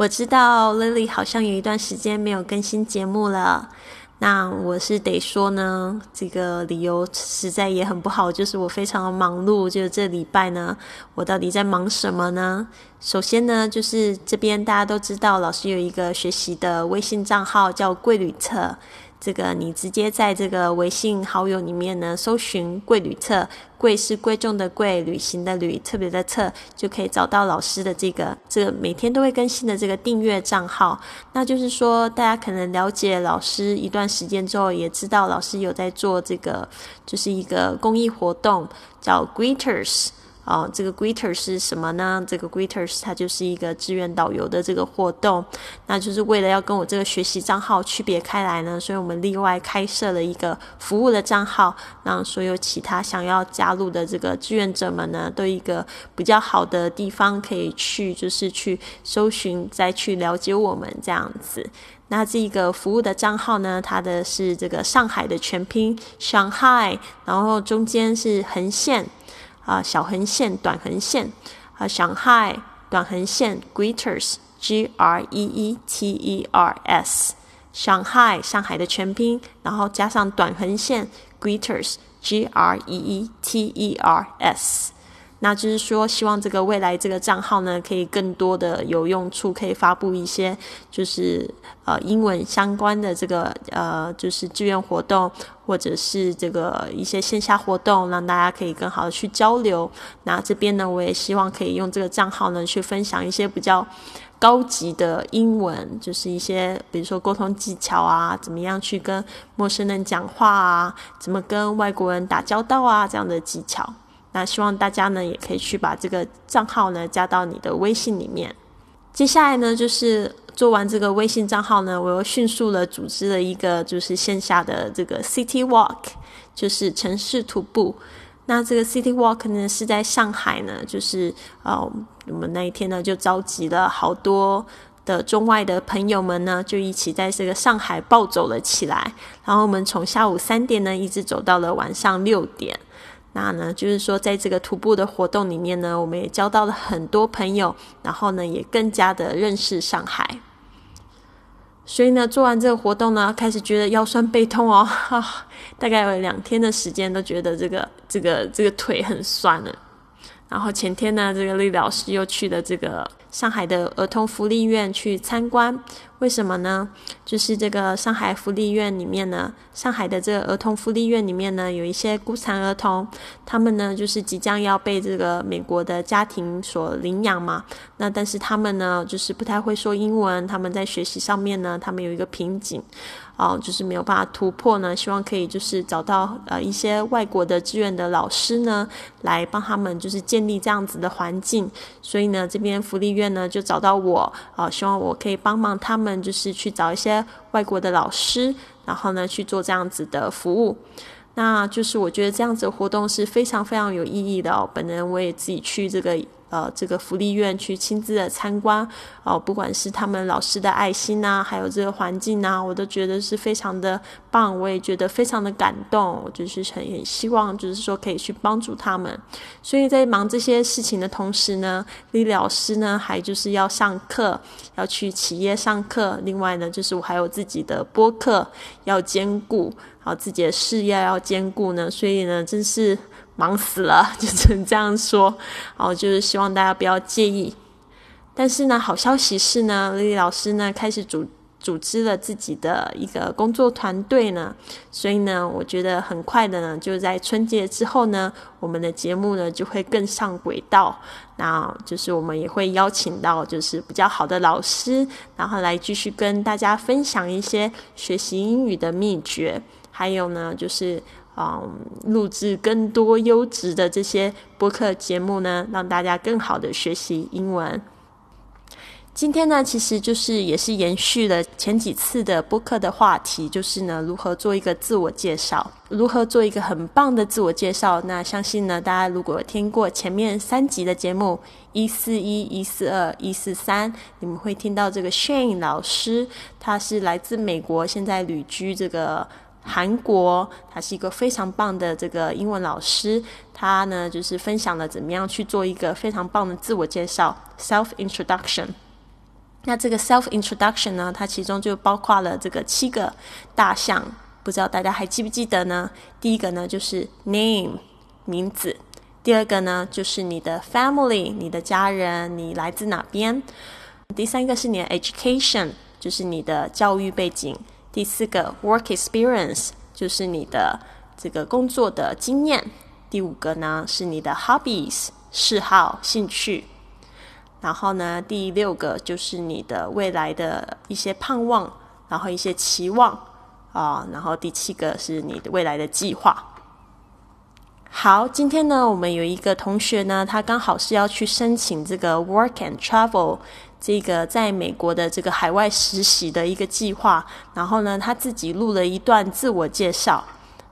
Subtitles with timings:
[0.00, 3.68] 我知道 Lily 好像有一段时间没有更新节目了，
[4.20, 10.74] 那我是得说呢，这个理由实在也很不好，就是我非常的忙碌，就是这礼拜呢，
[11.14, 12.66] 我到底在忙什么呢？
[12.98, 18.74] 首先呢，就是这边大家都知道，老师有一个学习的微信账号叫贵旅册。
[19.20, 23.46] 这个你直接在这个微信好友里面呢，搜寻“贵旅册”，
[23.76, 30.98] 贵是贵重的贵，旅行的旅，特别的特，就可以找到老师的这个这个每天都会更新的这个订阅账号。
[31.34, 36.66] 那就是说，大家可能了解老师一段时间之后，也知道老师有在做这个，
[37.04, 38.66] 就是一个公益活动，
[39.02, 40.08] 叫 Greeters。
[40.44, 42.24] 哦，这个 Greeter 是什么呢？
[42.26, 45.44] 这个 Greeters 它就是一个志愿导游的这个活动，
[45.86, 61.68] 那就是为了要跟我这个学习账号区别开来呢，所以我们另外开设了一个服务的账号，让所有其他想要加入的这个志愿者们呢，都一个比较好的地方可以去，就是去搜寻，再去了解我们这样子。
[62.08, 69.06] 那这个服务的账号呢，它的是这个上海的全拼 Shanghai，然后中间是横线。
[69.64, 71.32] 啊，小横线、短横线，
[71.78, 72.58] 啊，上海
[72.88, 77.34] 短横线，Greeters，G R E E T E R S，
[77.72, 81.08] 上海，上海的全拼，然后加上短横线
[81.40, 84.92] ，Greeters，G R E E T E R S。
[85.42, 90.56] 那就是说，希望这个未来这个账号呢，可以更多的有用处，可以发布一些
[90.90, 91.48] 就是
[91.84, 95.30] 呃英文相关的这个呃就是志愿活动，
[95.66, 99.90] 或者是这个一些线下活动，让大家可以更好的去交流。
[100.24, 103.86] 那这边呢，我也希望可以用这个账号呢，去分享一些比较
[104.38, 109.24] 高级的英文，就是一些比如说沟通技巧啊，怎么样去跟
[109.56, 113.90] 陌生人讲话啊，怎么跟外国人打交道啊，这样的技巧。
[114.32, 118.54] 那希望大家呢也可以去把这个账号呢加到你的微信里面。
[119.12, 125.96] 接下来呢就是做完这个微信账号呢，我又迅速的组织了一个就是线下的这个 City Walk，
[126.54, 127.96] 就是城市徒步。
[128.46, 131.80] 那这个 City Walk 呢是在上海呢，就是呃
[132.26, 134.64] 我们那一天呢就召集了好多
[135.04, 139.12] 的中外的朋友们呢，就一起在这个上海暴走了起来。
[139.44, 142.78] 然后我们从下午三点呢一直走到了晚上六点。
[143.32, 150.40] 那呢，就是说，在这个徒步的活动里面呢，我们也交到了很多朋友，然后呢，也更加的认识上海。
[151.86, 155.46] 所以呢，做完这个活动呢，开始觉得腰酸背痛哦，哈，
[155.78, 159.72] 大概有两天的时间都觉得这个这个这个腿很酸了。
[160.48, 165.78] 然后前天呢，这个丽老师又去了这个上海的儿童福利院去参观。
[166.18, 166.86] 为什么呢？
[167.24, 173.08] 就是这个上海福利院里面呢，上海的这个儿童福利院里面呢，有一些孤残儿童，
[173.46, 177.64] 他们呢就是即将要被这个美国的家庭所领养嘛。
[177.96, 182.82] 那但是他们呢，就是不太会说英文，他们在学习上面呢，他们有一个瓶颈，
[183.38, 184.94] 哦，就是没有办法突破呢。
[184.94, 188.86] 希望可以就是找到呃一些外国的志愿的老师呢，
[189.22, 191.70] 来帮他们就是建立这样子的环境。
[192.02, 196.20] 所以呢，这边福利院院呢就找到我，啊，希望我可以帮忙他们。
[196.20, 198.52] 就是去找一些外国的老师，
[198.84, 200.76] 然后呢去做这样子的服务。
[201.34, 204.68] 那就是我觉得这样子的活动是非常非常有意义的哦。
[204.74, 206.18] 本人我也自己去这个。
[206.50, 208.86] 呃，这个福利院去亲自的参观，
[209.22, 213.98] 哦，不管是他们老师的爱心呐，还有这个环境呐，我都觉得是非常的
[214.32, 219.16] 棒，我也觉得非常的感动，我就是很很希望，就是说可以去帮助他们。
[219.62, 224.40] 所以在忙这些事情的同时呢，李老师呢还就是要上课，
[224.74, 228.44] 要去企业上课，另外呢就是我还有自己的播客
[228.82, 232.98] 要兼顾，好自己的事业要兼顾呢，所以呢真是。
[233.36, 235.36] 忙死了， 就只能这样说。
[235.76, 237.54] 哦，就是希望大家不要介意。
[238.34, 241.26] 但是呢，好消息是呢，丽丽老师呢开始组
[241.58, 244.54] 组织了自己的一个工作团队呢。
[244.90, 250.98] 所以呢，我觉得很快的呢，就在春节之后呢，我们的节目呢就会更上轨道。
[251.36, 255.06] 那就是我们也会邀请到就是比较好的老师，
[255.36, 259.60] 然后来继续跟大家分享一些学习英语的秘诀。
[259.90, 261.02] 还有呢，就是。
[261.36, 261.70] 嗯，
[262.04, 267.80] 录制更多优质的这些播客节目呢，让大家更好的学习英文。
[269.12, 278.00] 今天呢，其实就是也是延续了前几次的播客的话题，就是呢，如何做一个自我介绍，如何做一个很棒的自我介绍。
[278.02, 281.38] 那相信呢，大家如果听过前面三集的节目
[281.72, 286.26] 一四一、一四二、一四三，你们会听到这个 Shane 老师，
[286.58, 289.26] 他是来自美国，现在旅居这个
[289.62, 293.22] 韩国，他是一个非常棒的这个英文老师。
[293.52, 298.68] 他呢，就是分享了怎么样去做一个非常棒的自我介绍 （self introduction）。
[299.64, 303.12] 那这个 self introduction 呢，它其中就包括了这个七个
[303.54, 304.02] 大项，
[304.42, 305.90] 不知道大家还记不记得呢？
[306.18, 307.78] 第一个呢就是 name
[308.24, 308.74] 名字，
[309.22, 313.42] 第二个呢就是你的 family 你的家人，你来自哪边？
[314.16, 315.68] 第三个是你的 education
[316.00, 317.54] 就是你的教育背景，
[317.92, 320.78] 第四个 work experience 就是你的
[321.16, 322.70] 这个工作的经验，
[323.10, 326.66] 第五个呢是你的 hobbies 嗜好兴趣。
[327.60, 331.70] 然后呢，第六个就是你的未来的一些盼望，
[332.08, 333.18] 然后一些期望
[333.72, 336.49] 啊，然后第七个是你的未来的计划。
[337.92, 343.38] 好，今天呢，我们有一个同学呢，他刚好是要去申请这个 Work and Travel
[343.80, 350.24] 这个在美国的这个海外实习的一个计划，然后呢，他自己录了一段自我介绍。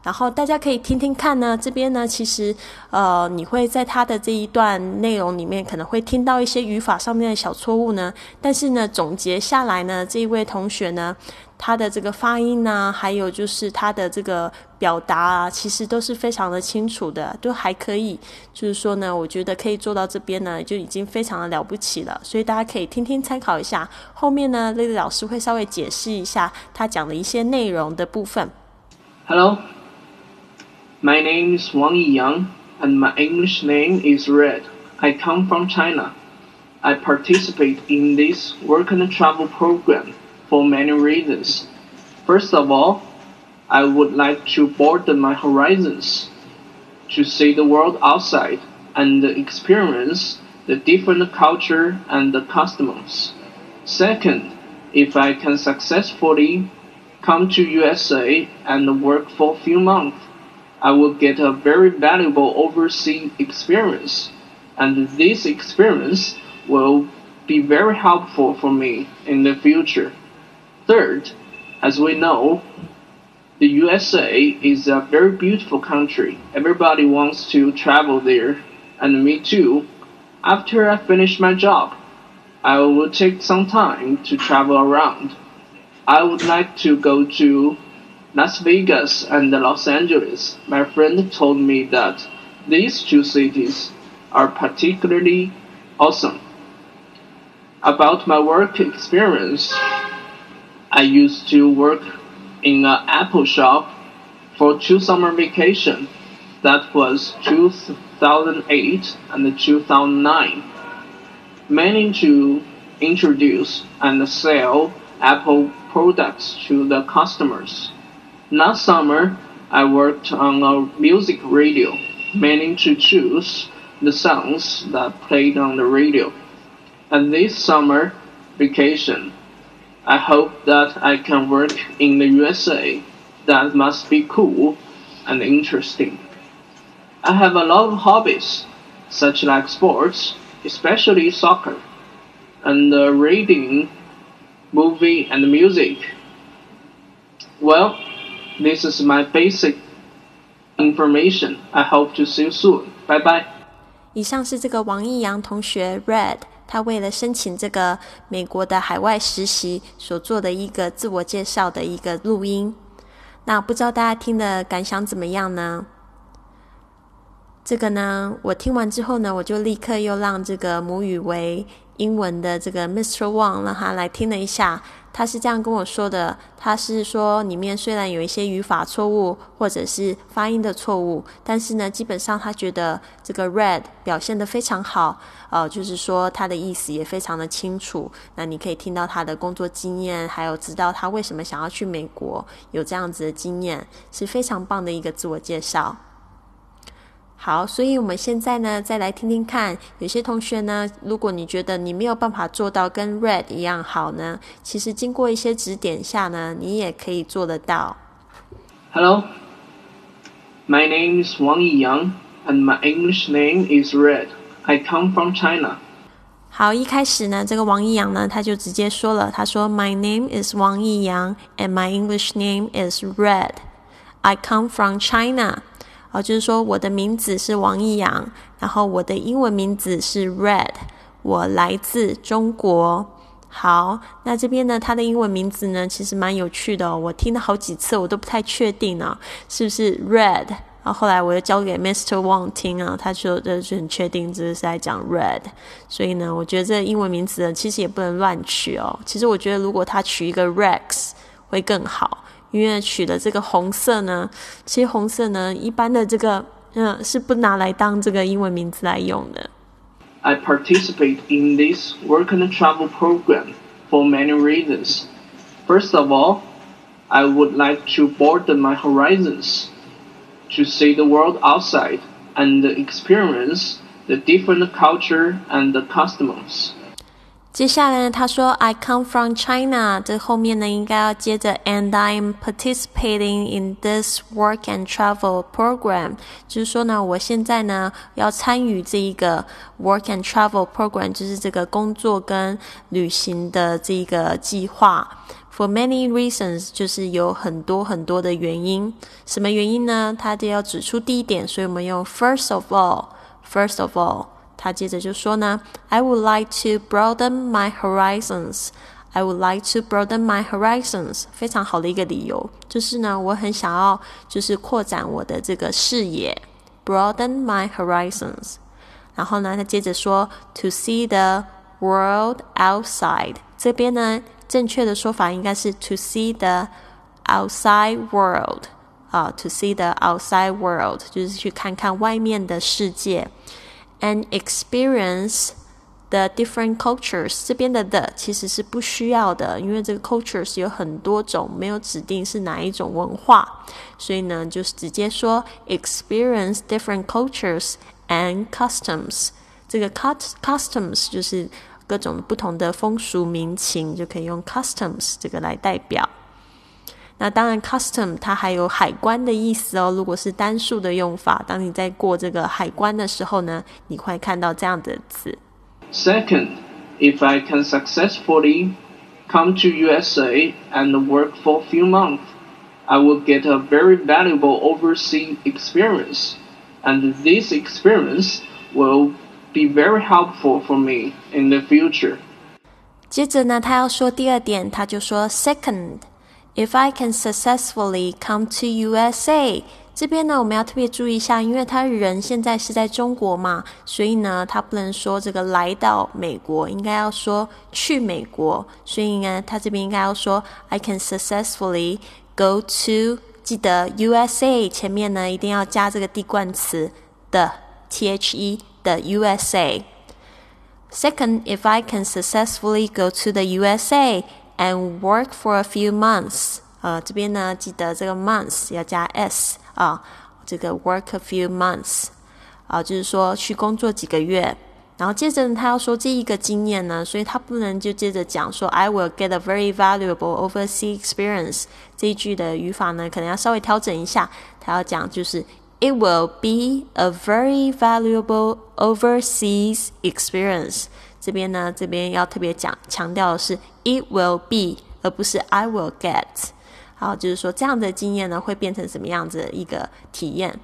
[0.08, 2.56] 然后大家可以听听看呢，这边呢，其实
[2.88, 8.10] 呃，你会在他的这一段内容里面可能会听到一些语法上面的小错误呢。
[8.40, 11.14] 但是呢，总结下来呢，这一位同学呢，
[11.58, 18.18] 他的这个发音呢，还有就是他的这个表达啊，其实都是非常的清楚的，都还可以。
[18.54, 22.18] 就是说呢，我觉得可以做到这边呢，就已经非常的了不起了。
[22.24, 28.48] 所以大家可以听听参考一下，后面呢，丽丽老师会稍微解释一下他讲的一些内容的部分。
[29.26, 29.58] Hello。
[31.00, 32.48] My name is Wang Yiyang,
[32.80, 34.64] and my English name is Red.
[34.98, 36.12] I come from China.
[36.82, 40.12] I participate in this work and travel program
[40.48, 41.68] for many reasons.
[42.26, 43.04] First of all,
[43.70, 46.30] I would like to broaden my horizons,
[47.10, 48.58] to see the world outside
[48.96, 53.34] and experience the different culture and the customs.
[53.84, 54.50] Second,
[54.92, 56.68] if I can successfully
[57.22, 60.27] come to USA and work for a few months,
[60.80, 64.30] I will get a very valuable overseas experience,
[64.76, 66.38] and this experience
[66.68, 67.08] will
[67.46, 70.12] be very helpful for me in the future.
[70.86, 71.30] Third,
[71.82, 72.62] as we know,
[73.58, 76.38] the USA is a very beautiful country.
[76.54, 78.62] Everybody wants to travel there,
[79.00, 79.86] and me too.
[80.44, 81.94] After I finish my job,
[82.62, 85.34] I will take some time to travel around.
[86.06, 87.76] I would like to go to
[88.34, 92.28] Las Vegas and Los Angeles, my friend told me that
[92.68, 93.90] these two cities
[94.32, 95.50] are particularly
[95.98, 96.38] awesome.
[97.82, 99.72] About my work experience,
[100.92, 102.02] I used to work
[102.62, 103.90] in an Apple shop
[104.58, 106.06] for two summer vacation.
[106.62, 110.64] That was 2008 and 2009.
[111.70, 112.62] Mainly to
[113.00, 117.90] introduce and sell Apple products to the customers.
[118.50, 119.36] Last summer,
[119.70, 121.98] I worked on a music radio,
[122.34, 123.68] meaning to choose
[124.00, 126.32] the songs that played on the radio.
[127.10, 128.12] And this summer
[128.58, 129.32] vacation,
[130.06, 133.02] I hope that I can work in the USA.
[133.46, 134.78] That must be cool
[135.26, 136.18] and interesting.
[137.22, 138.66] I have a lot of hobbies,
[139.10, 140.34] such like sports,
[140.64, 141.80] especially soccer,
[142.64, 143.90] and uh, reading,
[144.72, 145.98] movie, and music.
[147.60, 147.98] Well,
[148.60, 149.76] This is my basic
[150.78, 151.58] information.
[151.70, 152.86] I hope to see you soon.
[153.06, 153.44] Bye bye.
[154.14, 162.74] 以上是这个王义阳同学 Red，他为了申请这个美国的海外实习所做的一个自我介绍的一个录音。
[163.44, 165.86] 那不知道大家听的感想怎么样呢？
[167.64, 171.64] 这个呢，我听完之后呢，我就立刻又让这个母语为
[171.98, 173.26] 英文的这个 Mr.
[173.26, 174.82] Wang 让他来听了一下。
[175.18, 185.18] 他是这样跟我说的：，他是说里面虽然有一些语法错误或者是发音的错误，但是呢，基本上他觉得这个 Red 表现的非常好，
[185.50, 188.08] 呃，就是说他的意思也非常的清楚。
[188.36, 195.96] 那你可以听到他的工作经验，还有知道他为什么想要去美国，有这样子的经验，是非常棒的一个自我介绍。
[197.40, 199.78] 好，所以我们现在呢，再来听听看。
[200.00, 207.96] 有些同学呢，如果你觉得你没有办法做到跟 Red 一样好呢，其实经过一些指点下呢，你也可以做得到。
[208.92, 209.22] Hello,
[210.66, 212.10] my name is Wang Yiyang,
[212.44, 214.26] and my English name is Red.
[214.64, 215.76] I come from China.
[216.50, 223.52] 好，一开始呢，这个王一阳呢，他就直接说了，他说：“My name is 王一阳，and my English name is Red.
[224.22, 225.62] I come from China.”
[226.10, 230.74] 啊，就是说我的名字是王一阳，然后我的英文名字是 Red，
[231.22, 233.06] 我来自中国。
[233.48, 239.16] 好，那这边呢，他的英文名字呢，其实蛮有趣的哦，我听了好几次，我都不太确定呢，
[239.48, 240.48] 是不是 Red。
[240.84, 242.16] 然后后来我又交给 Mr.
[242.16, 245.42] Wang 听啊，他说的就很确定这是在讲 red，
[245.86, 248.98] 所以呢，我觉得这英文名字呢其实也不能乱取哦。
[249.04, 251.10] 其实我觉得如果他取一个 Rex
[251.48, 252.17] 会更好，
[252.51, 254.29] 因为取的这个红色呢，
[254.65, 256.45] 其实红色呢一般的这个
[256.75, 259.49] 嗯是不拿来当这个英文名字来用的。
[260.21, 263.53] I participate in this work and travel program
[263.89, 265.05] for many reasons.
[265.67, 266.41] First of all,
[267.07, 269.67] I would like to broaden my horizons.
[270.55, 271.99] to see the world outside
[272.35, 276.73] and experience the different culture and customs.
[277.58, 286.12] 接下来呢，他说 "I come from China"，这后面呢应该要接着 "and I'm participating in this work and travel program"，
[286.46, 289.44] 就是说呢，我现在呢要参与这一个
[289.82, 292.56] work and travel program，就是这个工作跟
[292.90, 295.08] 旅行的这一个计划。
[295.52, 298.94] For many reasons，就是有很多很多的原因。
[299.26, 300.16] 什么原因呢？
[300.16, 303.06] 他就要指出第一点，所以我们用 first of all。
[303.50, 304.26] First of all，
[304.57, 311.25] 他接着就说呢，I would like to broaden my horizons。I would like to broaden my horizons。
[311.31, 316.35] 非常好的一个理由，就是呢，我很想要就是扩展我的这个视野，
[316.85, 318.55] broaden my horizons。
[319.15, 321.45] 然后呢，他接着说，to see the
[321.79, 323.35] world outside。
[323.57, 324.21] 这边呢。
[324.45, 326.67] 正确的说法应该是 to see the
[327.25, 328.65] outside world
[329.09, 333.27] 啊，to see the outside world 就是去看看外面的世界
[334.01, 335.51] ，and experience
[336.09, 337.45] the different cultures。
[337.45, 343.47] 这边的 the 其实是不需要的，因为这个 cultures 有很多种，没有指定是哪一种文化，
[343.97, 347.73] 所以呢，就是直接说 experience different cultures
[348.07, 349.29] and customs。
[349.67, 351.49] 这个 cust customs 就是
[351.87, 356.07] 各种不同的风俗民情，就可以用 customs 这个来代表。
[357.17, 359.93] 那当然，custom 它还有海关的意思哦。
[359.95, 365.37] 如果是单数的用法，当你在过这个海关的时候呢，你会看到这样的字。
[365.91, 366.47] Second,
[366.99, 368.73] if I can successfully
[369.29, 372.21] come to USA and work for a few months,
[372.85, 376.33] I will get a very valuable overseas experience,
[376.83, 378.41] and this experience
[378.73, 379.11] will
[379.53, 382.17] be very helpful for me in the future.
[383.07, 385.99] 接着呢，他要说第二点，他就说：Second,
[386.57, 389.63] if I can successfully come to USA，
[389.95, 398.65] 这边呢，我们要特别注意一下，因为他人现在是在中国嘛，所以呢，他不能说这个来到美国，应该要说去美国。
[398.85, 401.99] 所以呢，他这边应该要说：I can successfully
[402.35, 403.19] go to。
[403.43, 406.91] 记得 USA 前面呢，一定要加这个地冠词
[407.29, 407.51] 的
[407.89, 409.81] the。the USA.
[410.91, 414.25] Second, if I can successfully go to the USA
[414.57, 420.01] and work for a few months，呃，这边呢记得这个 months 要加 s 啊，
[420.45, 422.07] 这个 work a few months
[422.67, 424.55] 啊，就是说去工作几个月。
[424.95, 431.63] 然后接着他要说这一个经验呢，所以他不能就接着讲说 I will get a very valuable overseas experience
[431.97, 434.29] 这一句的语法呢，可能要稍微调整一下。
[434.61, 435.43] 他要讲就是
[435.79, 440.85] It will be a very valuable overseas experience。
[441.28, 443.54] 这边呢，这边要特别讲强调的是
[443.84, 446.24] ，it will be，而不是 I will get。
[446.94, 450.58] 好，就是说这样的经验呢，会变成什么样子的一个体验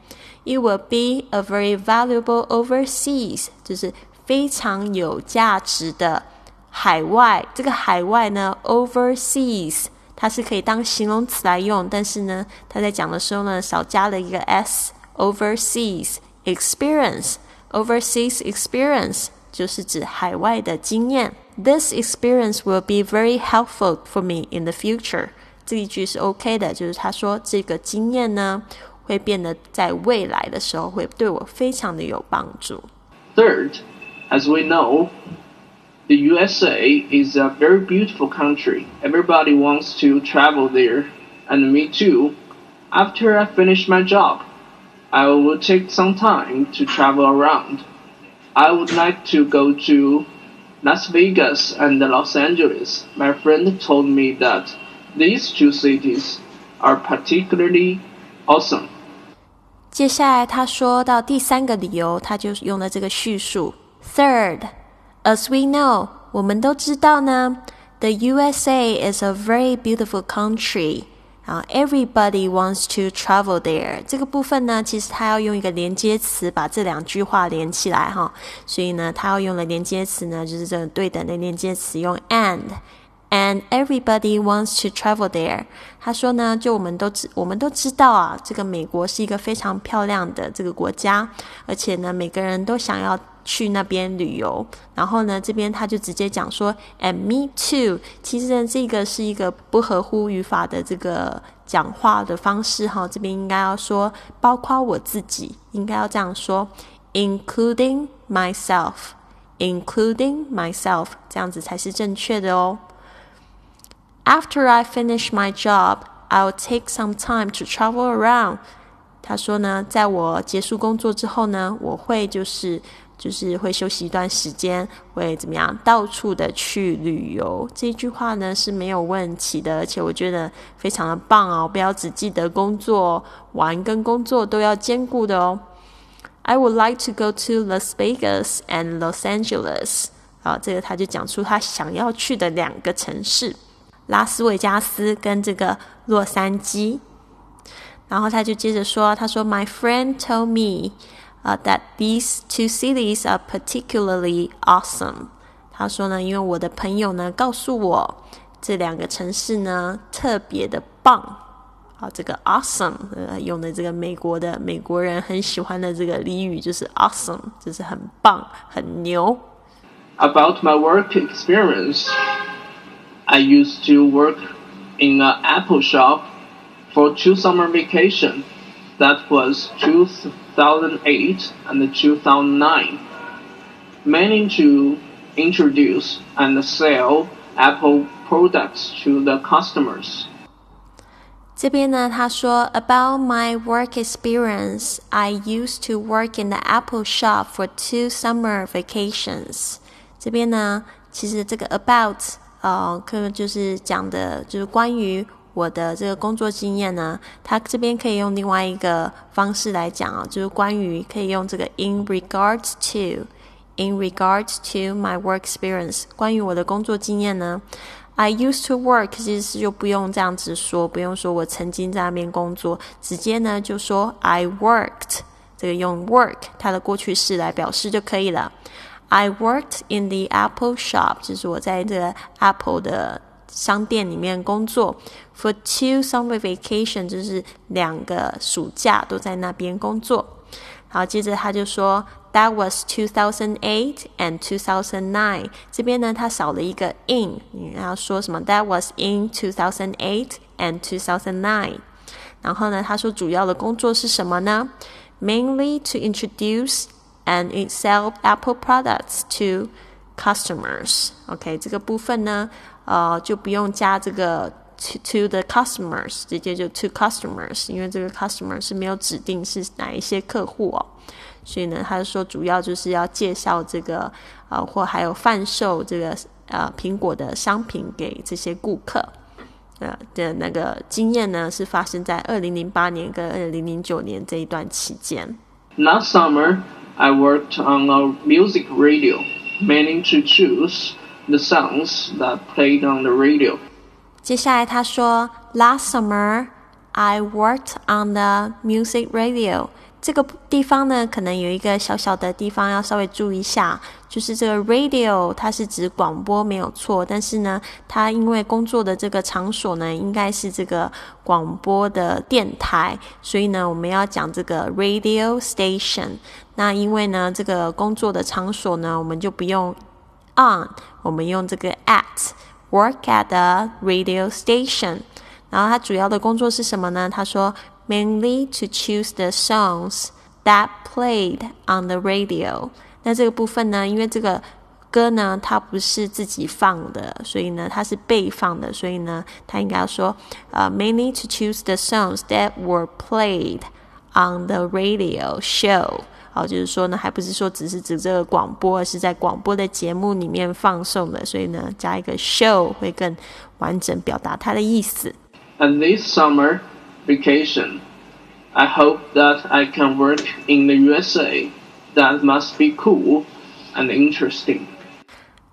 [0.47, 3.93] ？It will be a very valuable overseas，就是
[4.25, 6.23] 非常有价值的
[6.71, 7.45] 海外。
[7.53, 9.85] 这个海外呢，overseas，
[10.17, 14.95] 它是可以当形容词来用，但是呢，它在讲的时候呢，少加了一个 s。
[15.17, 17.35] overseas experience
[17.71, 21.34] overseas experience 就是指海外的经验。
[21.62, 25.30] This experience will be very helpful for me in the future。
[25.66, 28.64] 这一句是 OK 的，就是他说这个经验呢
[29.04, 32.84] 会变得在未来的时候会对我非常的有帮助。
[33.36, 33.80] Third,
[34.30, 35.10] as we know,
[36.08, 38.86] the USA is a very beautiful country.
[39.04, 41.06] Everybody wants to travel there,
[41.48, 42.34] and me too.
[42.90, 44.40] After I finish my job,
[45.12, 47.80] I will take some time to travel around.
[48.54, 50.26] I would like to go to
[50.82, 53.06] Las Vegas and Los Angeles.
[53.16, 54.70] My friend told me that
[55.18, 56.40] these two cities
[56.80, 58.00] are particularly
[58.46, 58.88] awesome.
[59.92, 63.74] 接下来他说到第三个理由，他就用了这个叙述。
[64.16, 64.70] Third,
[65.24, 67.58] As we know，我们都知道呢，
[68.00, 71.04] the USA is a very beautiful country。
[71.45, 74.03] 然后，everybody wants to travel there。
[74.07, 78.33] 这个部分呢，其实它要用一个连接词把这两句话连起来哈，
[78.67, 82.61] 所以呢，它要用的连接词呢，就是这种对等的连接词，用 and。
[83.35, 85.65] And everybody wants to travel there。
[86.01, 91.29] 他说呢，就我们都知，我们都知道啊，这个美国是一个非常漂亮的这个国家，
[91.67, 94.65] 而且呢，每个人都想要去那边旅游。
[94.95, 97.99] 然后呢，这边他就直接讲说，And me too。
[98.23, 103.09] 其实呢，这个是一个不合乎语法的这个讲话的方式哈。
[103.09, 106.69] 这边应该要说，包括我自己，应该要这样说
[107.15, 112.79] ，including myself，including myself，这样子才是正确的哦。
[114.25, 115.99] After I finish my job,
[116.31, 118.59] I'll take some time to travel around.
[119.23, 122.81] 他说呢，在我结束工作之后呢，我会就是
[123.19, 127.69] 就是会休息一段时间，会怎么样，到处的去旅游。
[127.75, 131.69] 这句话呢是没有问题的，而且我觉得非常的棒哦。
[131.69, 135.59] 不要只记得工作，玩跟工作都要兼顾的哦。
[136.43, 140.07] I would like to go to Las Vegas and Los Angeles.
[140.43, 143.55] 啊，这个他就讲出他想要去的两个城市。
[144.07, 147.01] 拉斯维加斯跟这个洛杉矶，
[148.09, 150.93] 然后他就接着说：“他说，My friend told me,
[151.43, 155.29] uh, that these two cities are particularly awesome。”
[155.73, 158.23] 他说呢，因为我的朋友呢告诉我，
[158.61, 161.39] 这两个城市呢特别的棒。
[161.97, 169.39] 好，这个 awesome 呃用的这个美国的美国人很喜欢的这个俚语就是 awesome，就是很棒、很牛。
[170.17, 172.09] About my work experience.
[173.28, 174.38] I used to work
[174.98, 176.26] in an Apple shop
[176.94, 178.44] for two summer vacation.
[178.98, 183.00] That was 2008 and 2009.
[184.06, 184.98] Meaning to
[185.38, 190.26] introduce and sell Apple products to the customers.
[191.56, 198.10] 这边呢，他说 About my work experience, I used to work in the Apple shop for two
[198.10, 199.76] summer vacations.
[200.18, 205.23] 这边呢，其实这个 about 呃，可就是讲的，就是关于
[205.53, 207.21] 我的这个工作经验呢。
[207.43, 217.61] 他这边可以用另外一个方式来讲啊，就是关于可以用这个 in regard to，in regard to my work experience，关于我的工作经验呢。
[218.15, 225.19] I used to work，其实就不用这样子说，不用说我曾经在那边工作，直接呢就说 I worked，
[225.59, 228.51] 这个用 work 它的过去式来表示就可以了。
[229.14, 234.96] I worked in the Apple shop，就是我在这个 Apple 的商店里面工作。
[235.36, 240.38] For two summer vacation，就是两个暑假都在那边工作。
[240.90, 245.50] 好，接着他就说，That was 2008 and 2009。
[245.72, 248.42] 这边呢，它少了一个 in，你要说什么？
[248.42, 251.80] That was in 2008 and 2009。
[252.42, 254.70] 然后呢，他说主要的工作是什么呢？
[255.22, 256.86] Mainly to introduce
[257.25, 259.69] and it sell Apple products to
[260.17, 261.11] customers.
[261.27, 262.49] OK，这个部分呢，
[262.85, 270.87] 呃，就不用加这个 to to the customers，直接就 to customers，因为这个 customer 是没有指定是哪一些客户哦。
[271.45, 274.11] 所以呢，他说主要就是要介绍这个
[274.49, 276.17] 呃，或还有贩售这个
[276.49, 279.03] 呃苹果的商品给这些顾客。
[279.81, 285.37] 呃的那个经验呢，是发生在二零零八年跟二零零九年这一段期间。
[285.77, 286.61] Last summer.
[286.98, 289.24] I worked on a music radio,
[289.62, 290.96] meaning to choose
[291.28, 293.58] the songs that played on the radio.
[294.22, 296.48] 接下来他说，Last summer
[296.92, 299.70] I worked on the music radio.
[300.05, 316.19] 这个地方呢，可能有一个小小的地方要稍微注意一下，就是这个 radio 它是指广播没有错，但是呢，它因为工作的这个场所呢，应该是这个广播的电台，所以呢，我们要讲这个 radio station。
[316.57, 319.75] 那因为呢，这个工作的场所呢，我们就不用
[320.37, 320.69] on，
[321.01, 322.33] 我们用这个 at
[322.71, 324.99] work at the radio station。
[325.49, 327.09] 然后它主要的工作是什么呢？
[327.09, 327.55] 他说。
[327.88, 330.10] mainly to choose the songs
[330.44, 332.70] that played on the radio。
[333.04, 334.42] 那这个部分呢，因为这个
[334.92, 340.16] 歌呢，它不是自己放的，所以呢，它是被放的，所以呢，它应该要说，
[340.52, 343.62] 呃，mainly to choose the songs that were played
[344.14, 346.02] on the radio show。
[346.32, 353.16] 好，就是说呢，还不是说只是指这个广播，而是在广播的节目里面放送的，所以呢，加一个 show 会更
[353.58, 355.14] 完整表达它的意思。
[355.58, 356.60] And this summer
[357.07, 357.81] Vacation.
[358.53, 361.51] I hope that I can work in the USA.
[361.95, 363.25] That must be cool
[363.75, 364.61] and interesting.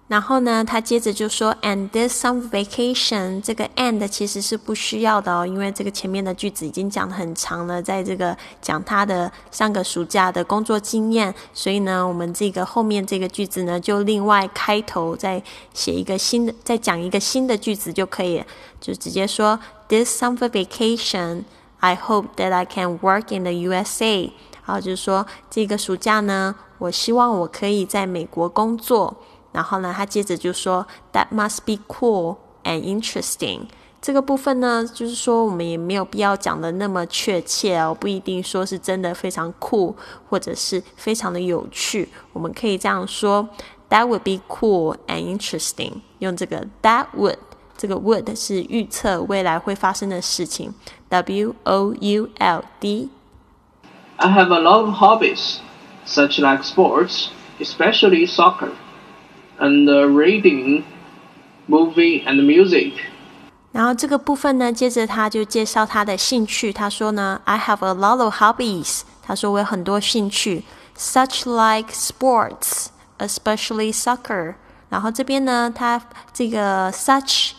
[0.07, 15.41] 然后呢，他接着就说，and this summer vacation，这个 and 其实是不需要的哦，因为这个前面的句子已经讲得很长了，在这个讲他的上个暑假的工作经验，所以呢，我们这个后面这个句子呢，就另外开头再
[15.73, 18.43] 写一个新的，再讲一个新的句子就可以，
[18.81, 19.57] 就直接说
[19.90, 24.30] ，this summer vacation，I hope that I can work in the USA。
[24.62, 29.16] 好，就是说这个暑假呢，我希望我可以在美国工作。
[29.52, 33.68] 然后呢，他接着就说，That must be cool and interesting。
[34.02, 39.96] 这个部分呢，就是说我们也没有必要讲的那么确切哦，不一定说是真的非常酷，
[40.28, 42.08] 或者是非常的有趣。
[42.32, 43.48] 我们可以这样说，
[43.88, 46.02] That would be cool and interesting。
[46.18, 47.38] 用这个 That would，
[47.80, 50.72] 这个 would 是预测未来会发生的事情，
[51.08, 55.58] W O U L D。I have a lot of hobbies,
[56.06, 57.28] such like sports,
[57.60, 58.70] especially soccer.
[59.58, 60.84] and reading,
[61.68, 62.92] movie and music.
[63.72, 66.72] 然后这个部分呢，接着他就介绍他的兴趣。
[66.72, 69.02] 他说呢，I have a lot of hobbies。
[69.22, 70.62] 他说我有很多兴趣，
[70.96, 72.86] such like sports,
[73.18, 74.54] especially soccer。
[74.88, 76.00] 然后这边呢，他
[76.32, 77.50] 这个 such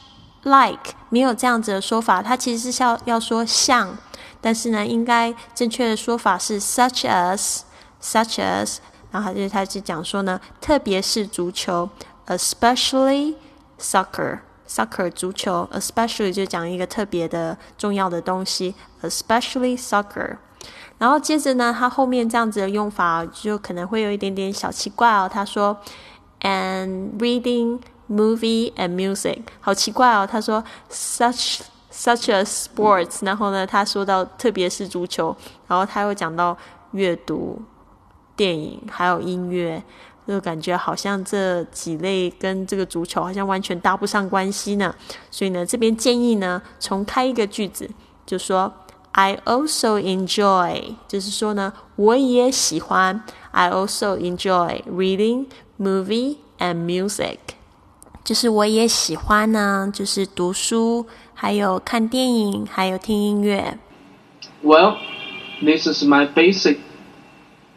[0.43, 3.97] like 没有这样子的说法，它其实是要要说像，
[4.41, 7.61] 但是呢，应该正确的说法是 such as,
[8.03, 8.79] such as。
[9.11, 11.87] 然后就是他是讲说呢，特别是足球
[12.29, 13.35] ，especially
[13.79, 20.39] soccer，soccer 足球，especially 就讲一个特别的重要的东西，especially soccer。
[20.97, 25.29] 然后接着呢，他后面这样子的用法就可能会有一点点小奇怪哦。
[25.31, 25.79] 他说
[26.41, 30.27] ，and reading movie and music，好奇怪哦。
[30.27, 31.61] 他说 such
[31.93, 35.37] such a sports，然后呢，他说到特别是足球，
[35.67, 36.57] 然后他又讲到
[36.93, 37.61] 阅读。
[38.35, 39.81] 电影还有音乐，
[40.27, 44.93] 就感觉好像这几类跟这个足球好像完全搭不上关系呢。
[45.31, 47.89] 所以呢，这边建议呢，重开一个句子，
[48.25, 48.73] 就说
[49.13, 53.23] I also enjoy，就是说呢，我也喜欢。
[53.51, 57.37] I also enjoy reading, movie and music，
[58.25, 63.79] 就是我也喜欢呢，就是读书，还有看电影，还有听音乐。
[64.63, 64.97] Well,
[65.61, 66.79] this is my basic.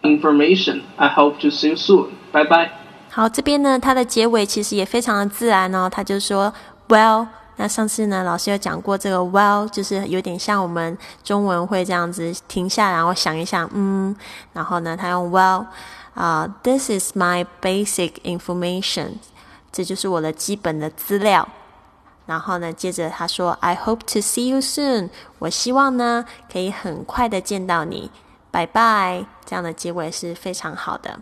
[0.05, 0.83] information.
[0.97, 2.11] I hope to see you soon.
[2.31, 2.69] Bye bye.
[3.09, 5.89] 好，这边呢，它的结尾其实也非常的自然哦。
[5.89, 6.53] 他就说
[6.87, 14.15] ，Well，那上次呢，老师有讲过这个 Well，就是有点像我们中文会这样子停下，然后想一想，嗯，
[14.53, 15.65] 然后呢，他用 Well，
[16.13, 19.13] 啊、uh,，This is my basic information，
[19.75, 21.45] 这就是我的基本的资料。
[22.25, 25.09] 然后呢，接着他说，I hope to see you soon，
[25.39, 28.09] 我希望呢，可以很快的见到你。
[28.49, 31.19] 拜拜，这样的结尾是非常好的。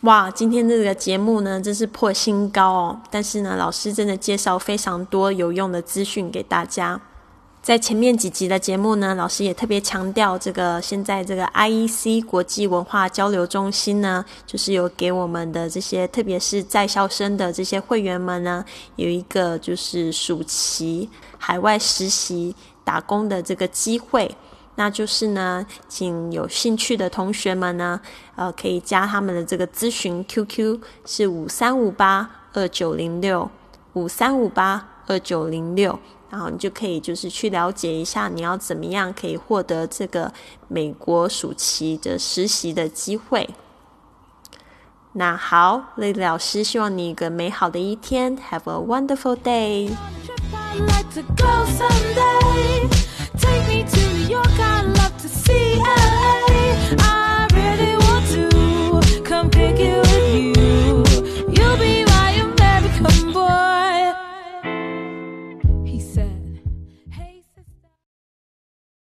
[0.00, 3.00] 哇，今天这个节目呢，真是破新高哦！
[3.12, 7.00] 但是呢，老师真的介绍非常多有用的资讯给大家。
[7.62, 18.64] 在前面几集的节目呢，老师也特别强调，这个现在这个 IEC 国际文化交流中心呢，就是有给我们的这些，特别是在校生的这些会员们呢，
[18.96, 24.28] 有一个就是暑期海外实习打工的这个机会。
[24.74, 28.00] 那就是呢，请有兴趣的同学们呢，
[28.34, 33.48] 呃，可以加他们的这个咨询 QQ 是五三五八二九零六
[33.92, 35.96] 五三五八二九零六，
[36.32, 40.32] 然后你就可以就是去了解一下你要怎么样可以获得这个
[40.66, 43.50] 美国暑期的实习的机会。
[45.12, 49.90] 那好，丽丽老师希望你一个美好的一天，Have a wonderful day。